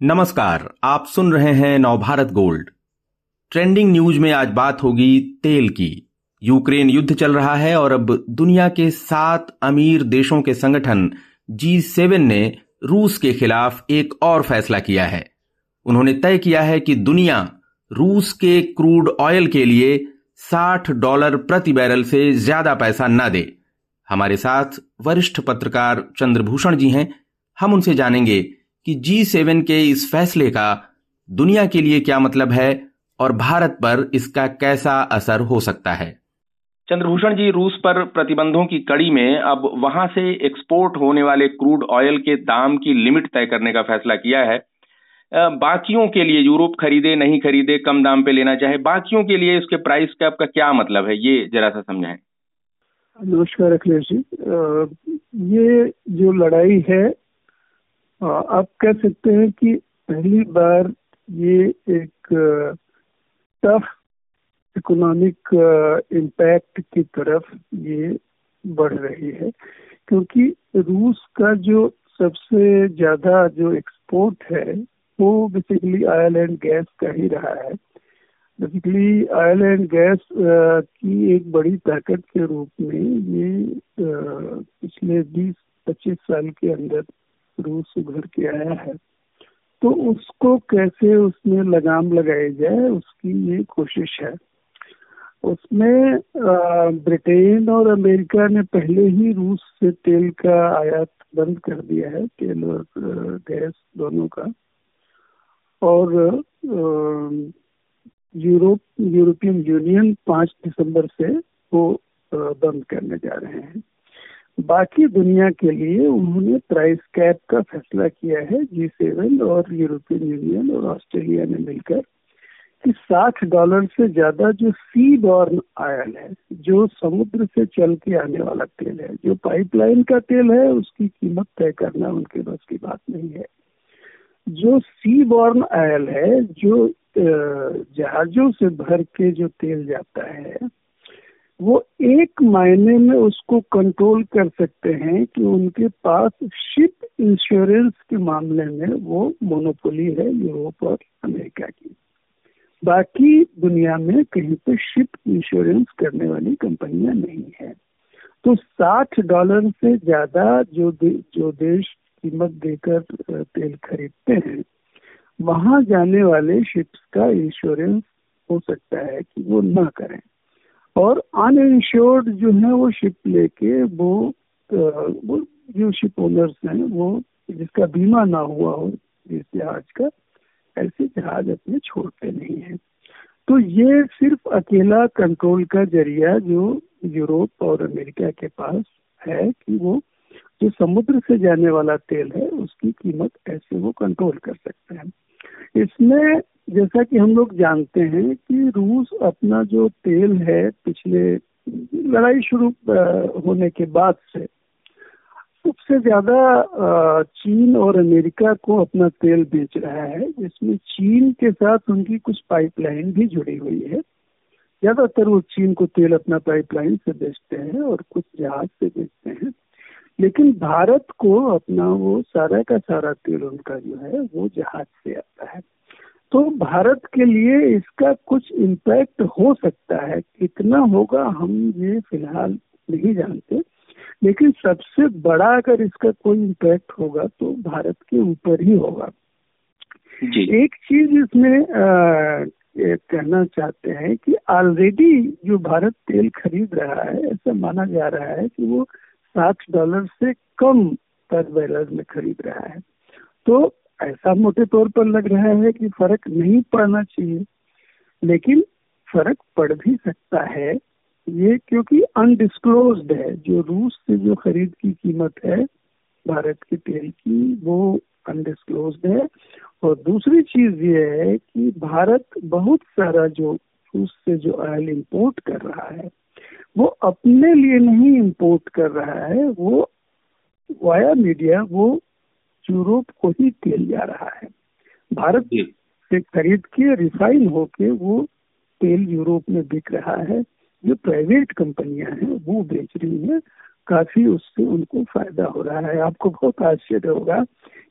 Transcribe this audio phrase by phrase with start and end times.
[0.00, 2.68] नमस्कार, आप सुन रहे हैं नवभारत गोल्ड।
[3.52, 6.08] ट्रेंडिंग न्यूज़ में आज बात होगी तेल की।
[6.42, 11.10] यूक्रेन युद्ध चल रहा है और अब दुनिया के सात अमीर देशों के संगठन
[11.50, 12.40] जी सेवन ने
[12.84, 15.24] रूस के खिलाफ एक और फैसला किया है।
[15.86, 17.40] उन्होंने तय किया है कि दुनिया
[17.90, 19.96] रूस के क्रूड ऑयल के लिए
[20.42, 23.46] 60 डॉलर प्रति बैरल से ज़्यादा पैसा न दे।
[24.08, 27.08] हमारे साथ वरिष्ठ पत्रकार चंद्रभूषण जी हैं।
[27.58, 28.40] हम उनसे जानेंगे
[28.86, 30.66] कि जी सेवन के इस फैसले का
[31.28, 32.68] दुनिया के लिए क्या मतलब है
[33.20, 36.10] और भारत पर इसका कैसा असर हो सकता है?
[36.88, 41.84] चंद्रभूषण जी रूस पर प्रतिबंधों की कड़ी में अब वहाँ से एक्सपोर्ट होने वाले क्रूड
[41.90, 44.58] ऑयल के दाम की लिमिट तय करने का फैसला किया है।
[45.32, 49.58] बाकियों के लिए यूरोप खरीदे नहीं खरीदे कम दाम पे लेना चाहे बाकियों के लिए
[49.58, 52.18] उसके प्राइस कैप का क्या मतलब है ये जरा सा समझाएँ।
[53.24, 54.24] नमस्कार अखिलेश जी।
[55.56, 57.25] ये जो लड़ाई है
[58.20, 59.74] आप कह सकते हैं कि
[60.08, 60.92] पहली बार
[61.28, 61.64] ये
[61.96, 62.28] एक
[63.62, 63.88] टफ
[64.76, 65.48] इकोनॉमिक
[66.16, 68.16] इम्पैक्ट की तरफ़ ये
[68.64, 69.50] बढ़ रही है।
[70.08, 71.88] क्योंकि रूस का जो
[72.20, 74.72] सबसे ज़्यादा जो एक्सपोर्ट है,
[75.18, 77.74] वो बेसिकली एंड गैस का ही रहा है।
[78.58, 83.00] बेसिकली एंड गैस की एक बड़ी ताकत के रूप में
[83.36, 87.02] ये पिछले 20-25 साल के अंदर
[87.58, 88.94] रूस उभर के आया है
[89.82, 94.34] तो उसको कैसे उसमें लगाम लगाई जाए, उसकी ये कोशिश है।
[95.44, 96.18] उसमें
[97.04, 102.26] ब्रिटेन और अमेरिका ने पहले ही रूस से तेल का आयात बंद कर दिया है,
[102.26, 102.86] तेल और
[103.48, 104.46] गैस दोनों का।
[105.82, 106.42] और
[108.36, 111.32] यूरोप, यूरोपियन यूनियन पाँच दिसंबर से
[111.72, 112.00] वो
[112.32, 113.82] बंद करने जा रहे हैं।
[114.58, 120.22] बाकी दुनिया के लिए उन्होंने प्राइस कैप का फैसला किया है जी सेवन और यूरोपियन
[120.22, 122.00] यूनियन और ऑस्ट्रेलिया ने मिलकर,
[122.84, 128.14] कि 60 डॉलर से ज़्यादा जो सी बॉर्न आयल है, जो समुद्र से चल के
[128.14, 132.58] आने वाला तेल है, जो पाइपलाइन का तेल है, उसकी कीमत तय करना उनके बस
[132.68, 133.44] की बात नहीं है।
[134.48, 136.88] जो सी बॉर्न आयल है, जो
[137.18, 140.56] जहाजों से भर के जो तेल जाता है
[141.60, 148.16] वो एक मायने में उसको कंट्रोल कर सकते हैं कि उनके पास शिप इंश्योरेंस के
[148.16, 151.96] मामले में वो मोनोपोली है यूरोप और अमेरिका की।
[152.82, 157.72] बाकी दुनिया में कहीं पे शिप इंश्योरेंस करने वाली कंपनियाँ नहीं है।
[158.44, 161.86] तो 60 डॉलर से ज़्यादा जो दे, जो देश
[162.24, 163.00] कीमत देकर
[163.30, 164.62] तेल खरीदते हैं
[165.40, 168.02] वहाँ जाने वाले शिप्स का इंश्योरेंस
[168.50, 170.20] हो सकता है कि वो ना करें।
[170.96, 174.32] और अनइंश्योर्ड जो है वो शिप लेके वो
[174.72, 175.38] वो
[175.70, 178.92] जो शिप ओनर्स हैं वो जिसका बीमा ना हुआ हो
[179.30, 180.08] इस जहाज़ का
[180.76, 182.76] ऐसे जहाज़ अपने छोड़ते नहीं है।
[183.48, 188.84] तो ये सिर्फ़ अकेला कंट्रोल का ज़रिया जो यूरोप और अमेरिका के पास
[189.26, 190.00] है कि वो,
[190.62, 195.12] जो समुद्र से जाने वाला तेल है, उसकी कीमत ऐसे वो कंट्रोल कर सकते हैं।
[195.82, 201.34] इसमें जैसा कि हम लोग जानते हैं कि रूस अपना जो तेल है, पिछले
[202.12, 202.68] लड़ाई शुरू
[203.40, 204.44] होने के बाद से,
[205.66, 211.90] सबसे ज़्यादा चीन और अमेरिका को अपना तेल बेच रहा है, जिसमें चीन के साथ
[211.90, 214.00] उनकी कुछ पाइपलाइन भी जुड़ी हुई है।
[214.82, 219.30] ज़्यादातर वो चीन को तेल अपना पाइपलाइन से बेचते हैं और कुछ जहाज़ से बेचते
[219.30, 219.52] हैं।
[220.20, 225.14] लेकिन भारत को अपना वो सारा का सारा तेल उनका जो है, वो जहाज़ से
[225.14, 225.60] आता है।
[226.66, 232.58] भारत के लिए इसका कुछ इम्पैक्ट हो सकता है। कितना होगा हम ये फ़िलहाल
[232.90, 233.62] नहीं जानते।
[234.24, 239.10] लेकिन सबसे बड़ा अगर इसका कोई इम्पैक्ट होगा तो भारत के ऊपर ही होगा।
[240.24, 242.44] जी। एक चीज़ इसमें आ,
[242.80, 248.28] कहना चाहते हैं कि ऑलरेडी जो भारत तेल खरीद रहा है ऐसा माना जा रहा
[248.28, 248.84] है कि वो
[249.28, 250.88] साठ डॉलर से कम
[251.30, 252.80] पर बैरल में खरीद रहा है।
[253.46, 257.44] तो ऐसा मोटे तौर पर लग रहा है कि फ़र्क नहीं पड़ना चाहिए।
[258.24, 258.60] लेकिन
[259.12, 260.74] फ़र्क पड़ भी सकता है।
[261.28, 265.64] ये क्योंकि अनडिस्क्लोज्ड है। जो रूस से जो खरीद की कीमत है,
[266.28, 269.28] भारत के तेल की, वो अनडिस्क्लोज्ड है।
[269.82, 273.58] और दूसरी चीज़ ये है कि भारत बहुत सारा जो
[273.96, 276.10] रूस से जो ऑयल इंपोर्ट कर रहा है,
[276.78, 279.90] वो अपने लिए नहीं इंपोर्ट कर रहा है। वो
[280.82, 282.00] वाया मीडिया वो
[282.70, 284.48] यूरोप को ही तेल जा रहा है।
[285.10, 285.48] भारत
[286.10, 288.22] से खरीद के रिफाइन होके वो
[288.80, 290.42] तेल यूरोप में बिक रहा है।
[290.84, 293.40] जो प्राइवेट कंपनियाँ हैं वो बेच रही हैं।
[293.86, 297.42] काफ़ी उससे उनको फ़ायदा हो रहा है। आपको बहुत आश्चर्य होगा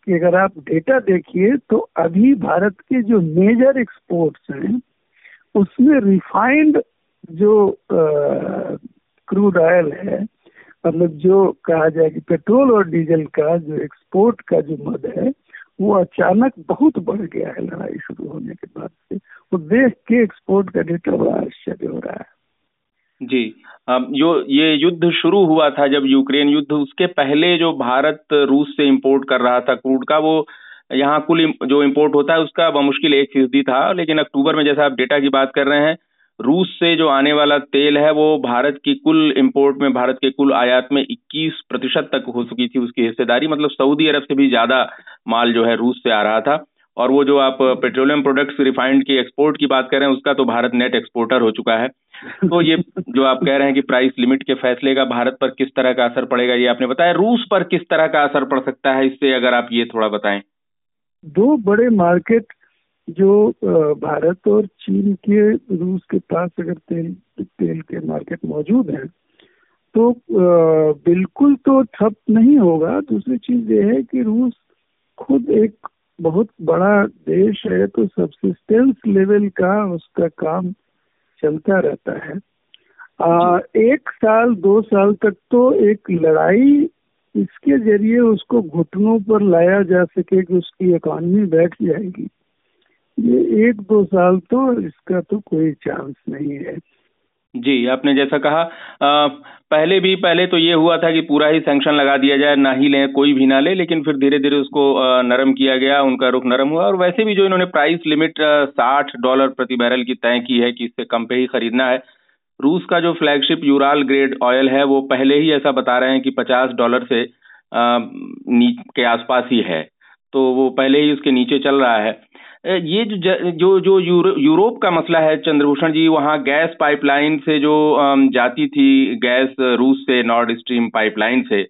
[0.05, 4.79] कि अगर आप डेटा देखिए तो अभी भारत के जो मेजर एक्सपोर्ट्स हैं
[5.55, 6.81] उसमें रिफाइंड
[7.31, 7.77] जो
[9.27, 10.25] क्रूड ऑयल है
[10.85, 15.31] मतलब जो कहा जाए कि पेट्रोल और डीजल का जो एक्सपोर्ट का जो मद है,
[15.81, 20.21] वो अचानक बहुत बढ़ गया है लड़ाई शुरू होने के बाद से। वो देख के
[20.23, 22.33] एक्सपोर्ट का डेटा बड़ा आश्चर्य हो रहा है।
[23.21, 23.43] जी
[23.89, 28.87] जो ये युद्ध शुरू हुआ था जब यूक्रेन युद्ध, उसके पहले जो भारत रूस से
[28.87, 30.45] इंपोर्ट कर रहा था क्रूड का, वो
[30.93, 34.85] यहाँ कुल जो इंपोर्ट होता है, उसका मुश्किल एक फ़ीसदी था, लेकिन अक्टूबर में जैसा
[34.85, 35.97] आप डेटा की बात कर रहे हैं
[36.39, 40.29] रूस से जो आने वाला तेल है, वो भारत की कुल इंपोर्ट में, भारत के
[40.31, 44.35] कुल आयात में 21 प्रतिशत तक हो चुकी थी उसकी हिस्सेदारी। मतलब सऊदी अरब से
[44.35, 44.87] भी ज़्यादा
[45.27, 46.63] माल जो है रूस से आ रहा था।
[46.97, 50.33] और वो जो आप पेट्रोलियम प्रोडक्ट्स रिफाइंड की एक्सपोर्ट की बात कर रहे हैं, उसका
[50.33, 51.87] तो भारत नेट एक्सपोर्टर हो चुका है।
[52.43, 55.49] तो ये जो आप कह रहे हैं कि प्राइस लिमिट के फैसले का भारत पर
[55.49, 58.59] किस तरह का असर पड़ेगा, ये आपने बताया। रूस पर किस तरह का असर पड़
[58.59, 60.41] सकता है, इससे अगर आप ये थोड़ा बताएँ।
[61.23, 62.53] दो बड़े मार्केट
[63.07, 63.49] जो
[64.01, 69.07] भारत और चीन के रूस के पास अगर तेल तेल के मार्केट मौजूद हैं
[69.95, 74.53] तो बिल्कुल तो ठप नहीं होगा। दूसरी चीज़ ये है कि रूस
[75.17, 75.87] खुद एक
[76.19, 80.71] बहुत बड़ा देश है तो सब्सिस्टेंस लेवल का उसका काम
[81.43, 82.39] चलता रहता है।
[83.21, 86.89] आ, एक साल दो साल तक तो एक लड़ाई
[87.35, 92.27] इसके ज़रिए उसको घुटनों पर लाया जा सके कि उसकी इकॉनमी बैठ जाएगी।
[93.19, 96.77] ये एक दो साल तो इसका तो कोई चांस नहीं है।
[97.55, 98.61] जी आपने जैसा कहा
[99.03, 99.27] आ,
[99.71, 102.71] पहले भी पहले तो ये हुआ था कि पूरा ही सैंक्शन लगा दिया जाए ना
[102.71, 104.83] ही ले कोई भी ना ले लेकिन फिर धीरे धीरे उसको
[105.21, 109.11] नरम किया गया उनका रुख नरम हुआ और वैसे भी जो इन्होंने प्राइस लिमिट साठ
[109.21, 112.03] डॉलर प्रति बैरल की तय की है कि इससे कम पे ही खरीदना है
[112.61, 116.21] रूस का जो फ्लैगशिप यूराल ग्रेड ऑयल है वो पहले ही ऐसा बता रहे हैं
[116.21, 117.23] कि पचास डॉलर से
[117.73, 117.99] आ,
[118.95, 119.89] के आसपास ही है
[120.33, 122.11] तो वो पहले ही उसके नीचे चल रहा है।
[122.65, 127.59] ये जो जो जो यूरो, यूरोप का मसला है चंद्रभूषण जी वहाँ गैस पाइपलाइन से
[127.59, 127.73] जो
[128.33, 131.61] जाती थी गैस रूस से नॉर्ड स्ट्रीम पाइपलाइन से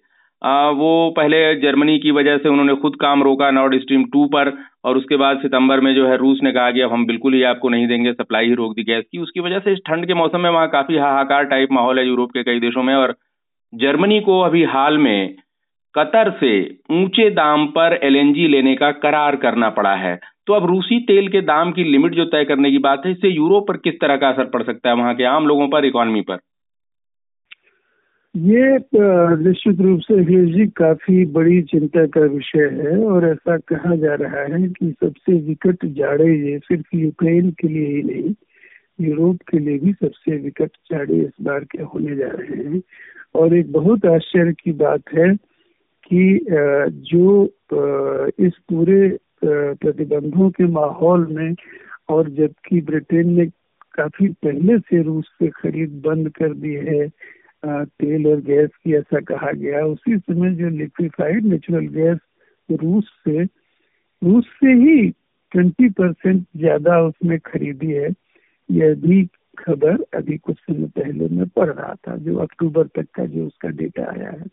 [0.78, 4.52] वो पहले जर्मनी की वजह से उन्होंने खुद काम रोका नॉर्ड स्ट्रीम टू पर
[4.84, 7.42] और उसके बाद सितंबर में जो है रूस ने कहा कि अब हम बिल्कुल ही
[7.42, 10.14] आपको नहीं देंगे सप्लाई ही रोक दी गैस की। उसकी वजह से इस ठंड के
[10.14, 13.14] मौसम में वहाँ काफ़ी हाहाकार टाइप माहौल है यूरोप के कई देशों में और
[13.72, 15.34] जर्मनी को अभी हाल में
[15.94, 16.54] कतर से
[16.92, 21.40] ऊँचे दाम पर एलएनजी लेने का करार करना पड़ा है। तो अब रूसी तेल के
[21.42, 24.28] दाम की लिमिट जो तय करने की बात है, इससे यूरोप पर किस तरह का
[24.28, 26.38] असर पड़ सकता है वहाँ के आम लोगों पर, इकोनॉमी पर?
[28.34, 28.78] ये
[29.42, 34.42] निश्चित रूप से जी, काफ़ी बड़ी चिंता का विषय है और ऐसा कहा जा रहा
[34.54, 38.34] है कि सबसे विकट जाड़े ये सिर्फ़ यूक्रेन के लिए ही नहीं,
[39.00, 42.82] यूरोप के लिए भी सबसे विकट जाड़े इस बार के होने जा रहे हैं।
[43.34, 45.34] और एक बहुत आश्चर्य की बात है
[46.10, 46.38] कि
[47.10, 47.44] जो
[48.40, 49.16] इस पूरे
[49.46, 51.54] प्रतिबंधों के माहौल में
[52.08, 53.46] और जबकि ब्रिटेन ने
[53.94, 57.08] काफ़ी पहले से रूस से खरीद बंद कर दी है
[57.62, 62.18] तेल और गैस की ऐसा कहा गया। उसी समय जो लिक्विफाइड नेचुरल गैस
[62.68, 63.44] रूस से
[64.22, 65.08] रूस से ही
[65.52, 68.08] ट्वेंटी परसेंट ज़्यादा उसने खरीदी है,
[68.68, 69.24] यह भी
[69.58, 73.68] खबर अभी कुछ समय पहले मैं पढ़ रहा था, जो अक्टूबर तक का जो उसका
[73.68, 74.44] डेटा आया है।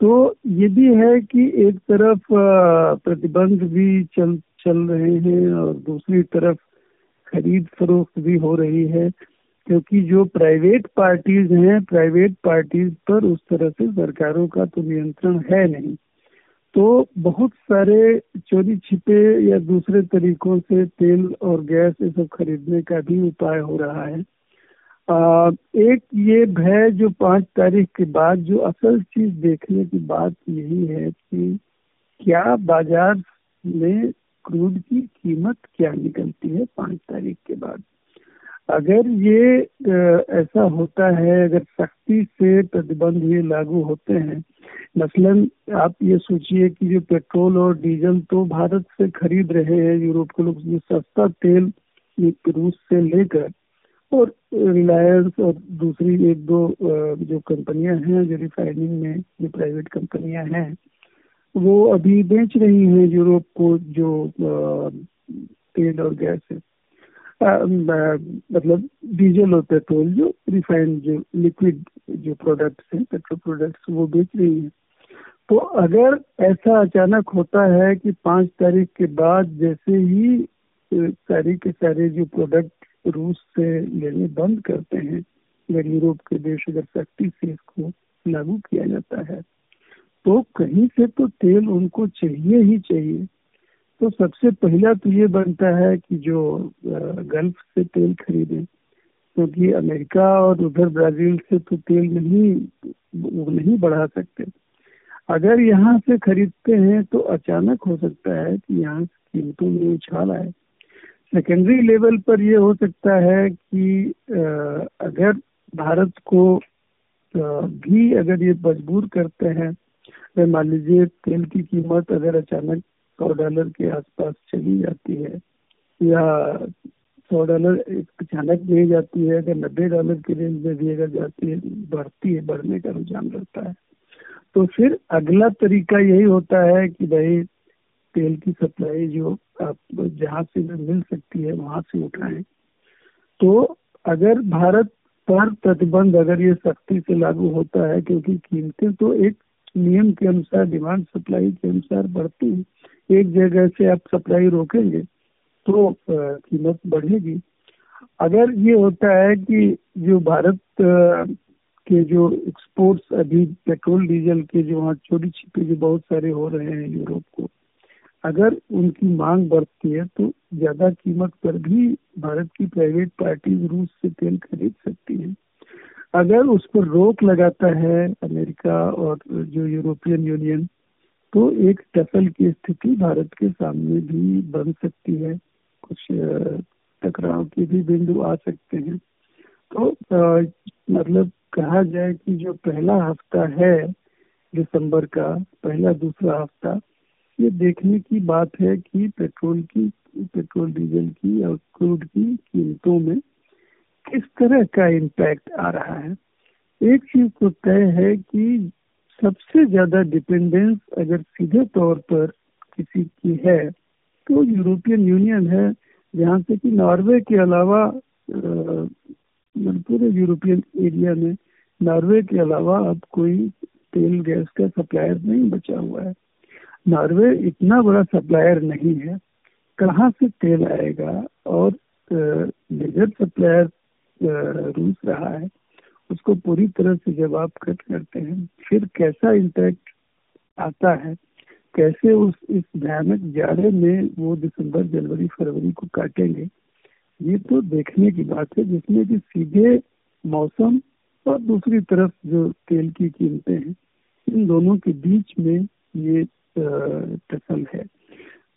[0.00, 2.26] तो ये भी है कि एक तरफ़
[3.04, 6.56] प्रतिबंध भी चल चल रहे हैं और दूसरी तरफ़
[7.26, 9.08] खरीद फरोख्त भी हो रही है,
[9.66, 15.38] क्योंकि जो प्राइवेट पार्टीज़ हैं, प्राइवेट पार्टीज़ पर उस तरह से सरकारों का तो नियंत्रण
[15.52, 15.94] है नहीं।
[16.74, 22.82] तो बहुत सारे चोरी छिपे या दूसरे तरीकों से तेल और गैस ये सब खरीदने
[22.82, 24.22] का भी उपाय हो रहा है।
[25.08, 30.34] आ, एक ये भय जो पाँच तारीख के बाद जो असल चीज़ देखने की बात
[30.48, 31.58] यही है कि
[32.20, 33.22] क्या बाज़ार
[33.64, 34.12] में
[34.44, 37.82] क्रूड की कीमत क्या निकलती है पाँच तारीख के बाद?
[38.68, 39.56] अगर ये
[40.40, 44.42] ऐसा होता है अगर सख्ती से प्रतिबंध ये लागू होते हैं
[44.98, 49.96] मसलन आप ये सोचिए कि जो पेट्रोल और डीजल तो भारत से खरीद रहे हैं
[49.96, 51.72] यूरोप के लोग सस्ता तेल
[52.48, 53.48] रूस से लेकर
[54.12, 56.60] और रिलायंस और दूसरी एक दो
[57.20, 60.76] जो कंपनियाँ हैं, जो रिफाइनिंग में, जो प्राइवेट कंपनियाँ हैं,
[61.56, 66.58] वो अभी बेच रही हैं यूरोप को जो तेल और गैस है।
[67.42, 74.28] मतलब डीजल और पेट्रोल जो रिफाइंड जो लिक्विड जो प्रोडक्ट्स हैं पेट्रोल प्रोडक्ट्स वो बेच
[74.36, 74.70] रही हैं।
[75.48, 80.46] तो अगर ऐसा अचानक होता है कि पाँच तारीख के बाद जैसे ही
[80.94, 85.20] सारी के सारे जो प्रोडक्ट रूस से लेने बंद करते हैं,
[85.68, 87.92] अगर यूरोप के देश अगर सख्ती से इसको
[88.26, 89.40] लागू किया जाता है
[90.26, 93.26] तो कहीं से तो तेल उनको चाहिए ही चाहिए।
[94.00, 99.78] तो सबसे पहला तो ये बनता है कि जो गल्फ से तेल खरीदें, क्योंकि तो
[99.78, 102.54] अमेरिका और उधर ब्राज़ील से तो तेल नहीं,
[103.16, 104.44] वो नहीं बढ़ा सकते।
[105.28, 110.30] अगर यहाँ से खरीदते हैं तो अचानक हो सकता है कि यहाँ कीमतों में उछाल
[110.30, 110.52] आए।
[111.32, 114.12] सेकेंडरी लेवल पर ये हो सकता है कि
[115.00, 115.32] अगर
[115.74, 116.44] भारत को
[117.34, 119.72] भी अगर ये मजबूर करते हैं
[120.36, 122.82] तो मान लीजिए तेल की कीमत अगर अचानक
[123.18, 125.38] सौ डॉलर के आसपास चली जाती है,
[126.00, 126.22] या
[127.30, 127.78] सौ डॉलर
[128.20, 132.32] अचानक नहीं जाती है, अगर नब्बे डॉलर की रेंज में भी अगर जाती है, बढ़ती
[132.34, 133.74] है, बढ़ने का रुझान रहता है
[134.54, 137.42] तो फिर अगला तरीका यही होता है कि भाई
[138.14, 142.42] तेल की सप्लाई जो जहाँ से भी मिल सकती है, वहाँ से उठाएँ।
[143.40, 144.90] तो अगर भारत
[145.28, 149.36] पर प्रतिबंध अगर ये सख्ती से लागू होता है, क्योंकि कीमतें तो एक
[149.76, 152.64] नियम के अनुसार, डिमांड सप्लाई के अनुसार बढ़ती है,
[153.10, 155.00] एक जगह से आप सप्लाई रोकेंगे
[155.66, 157.38] तो कीमत बढ़ेगी।
[158.20, 164.80] अगर ये होता है कि जो भारत के जो एक्सपोर्ट्स अभी पेट्रोल, डीजल के जो
[164.80, 167.48] वहाँ चोरी छिपे जो बहुत सारे हो रहे हैं यूरोप को
[168.24, 171.86] अगर उनकी मांग बढ़ती है तो ज़्यादा कीमत पर भी
[172.18, 175.34] भारत की प्राइवेट पार्टी रूस से तेल खरीद सकती है।
[176.14, 180.66] अगर उस पर रोक लगाता है अमेरिका और जो यूरोपियन यूनियन
[181.32, 185.38] तो एक टसल की स्थिति भारत के सामने भी बन सकती है।
[185.82, 186.06] कुछ
[187.02, 188.96] टकराव के भी बिंदु आ सकते हैं।
[189.72, 190.42] तो आ,
[190.90, 193.76] मतलब कहा जाए कि जो पहला हफ़्ता है
[194.54, 195.28] दिसंबर का
[195.64, 196.78] पहला दूसरा हफ़्ता
[197.38, 202.98] ये देखने की बात है कि पेट्रोल की, पेट्रोल डीजल की और क्रूड की कीमतों
[203.00, 203.18] में
[204.06, 206.16] किस तरह का इम्पैक्ट आ रहा है।
[206.80, 208.70] एक चीज़ तो तय है कि
[209.22, 212.26] सबसे ज़्यादा डिपेंडेंस अगर सीधे तौर पर
[212.76, 215.72] किसी की है तो यूरोपियन यूनियन है,
[216.14, 217.84] जहाँ से कि नॉर्वे के अलावा
[219.56, 221.36] पूरे यूरोपियन एरिया में
[221.80, 223.48] नॉर्वे के अलावा अब कोई
[223.92, 226.12] तेल, गैस का सप्लायर नहीं बचा हुआ है।
[226.88, 229.18] नॉर्वे इतना बड़ा सप्लायर नहीं है।
[229.78, 231.26] कहाँ से तेल आएगा?
[231.46, 231.72] और
[232.10, 233.68] मेजर सप्लायर
[234.76, 235.48] रूस रहा है,
[236.10, 239.90] उसको पूरी तरह से आप कट करते हैं, फिर कैसा इम्पैक्ट
[240.58, 241.14] आता है?
[241.74, 246.48] कैसे उस, इस भयानक जाड़े में वो दिसंबर, जनवरी, फरवरी को काटेंगे?
[247.20, 249.80] ये तो देखने की बात है, जिसमें कि सीधे
[250.24, 250.80] मौसम
[251.26, 253.74] और दूसरी तरफ़ जो तेल की कीमतें हैं,
[254.28, 255.66] इन दोनों के बीच में
[255.96, 256.24] ये
[256.58, 257.84] टसल है।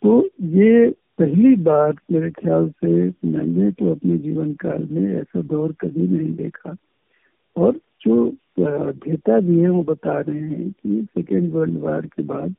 [0.02, 5.72] तो ये पहली बार मेरे ख्याल से मैंने तो अपने जीवन काल में ऐसा दौर
[5.72, 6.76] कभी नहीं देखा।
[7.56, 12.54] और जो अध्यता भी है, वो बता रहे हैं कि सेकेंड वर्ल्ड वार के बाद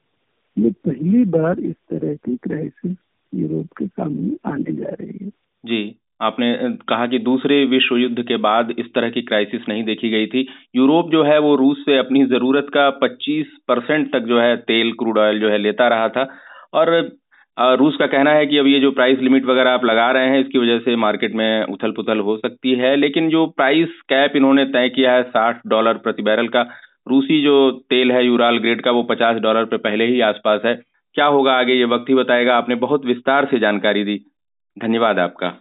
[0.58, 2.98] ये पहली बार इस तरह की क्राइसिस
[3.34, 5.32] यूरोप के सामने आने जा रही है।
[5.66, 10.10] जी। आपने कहा कि दूसरे विश्व युद्ध के बाद इस तरह की क्राइसिस नहीं देखी
[10.10, 14.40] गई थी। यूरोप जो है वो रूस से अपनी ज़रूरत का 25 परसेंट तक जो
[14.40, 16.28] है तेल, क्रूड ऑयल जो है लेता रहा था।
[16.74, 17.18] और
[17.60, 20.40] रूस का कहना है कि अब ये जो प्राइस लिमिट वगैरह आप लगा रहे हैं,
[20.40, 24.66] इसकी वजह से मार्केट में उथल पुथल हो सकती है। लेकिन जो प्राइस कैप इन्होंने
[24.66, 26.62] तय किया है साठ डॉलर प्रति बैरल का,
[27.08, 30.76] रूसी जो तेल है यूराल ग्रेड का, वो पचास डॉलर पे पहले ही आसपास है।
[31.16, 34.20] क्या होगा आगे, ये वक्त ही बताएगा। आपने बहुत विस्तार से जानकारी दी।
[34.78, 35.54] धन्यवाद आपका।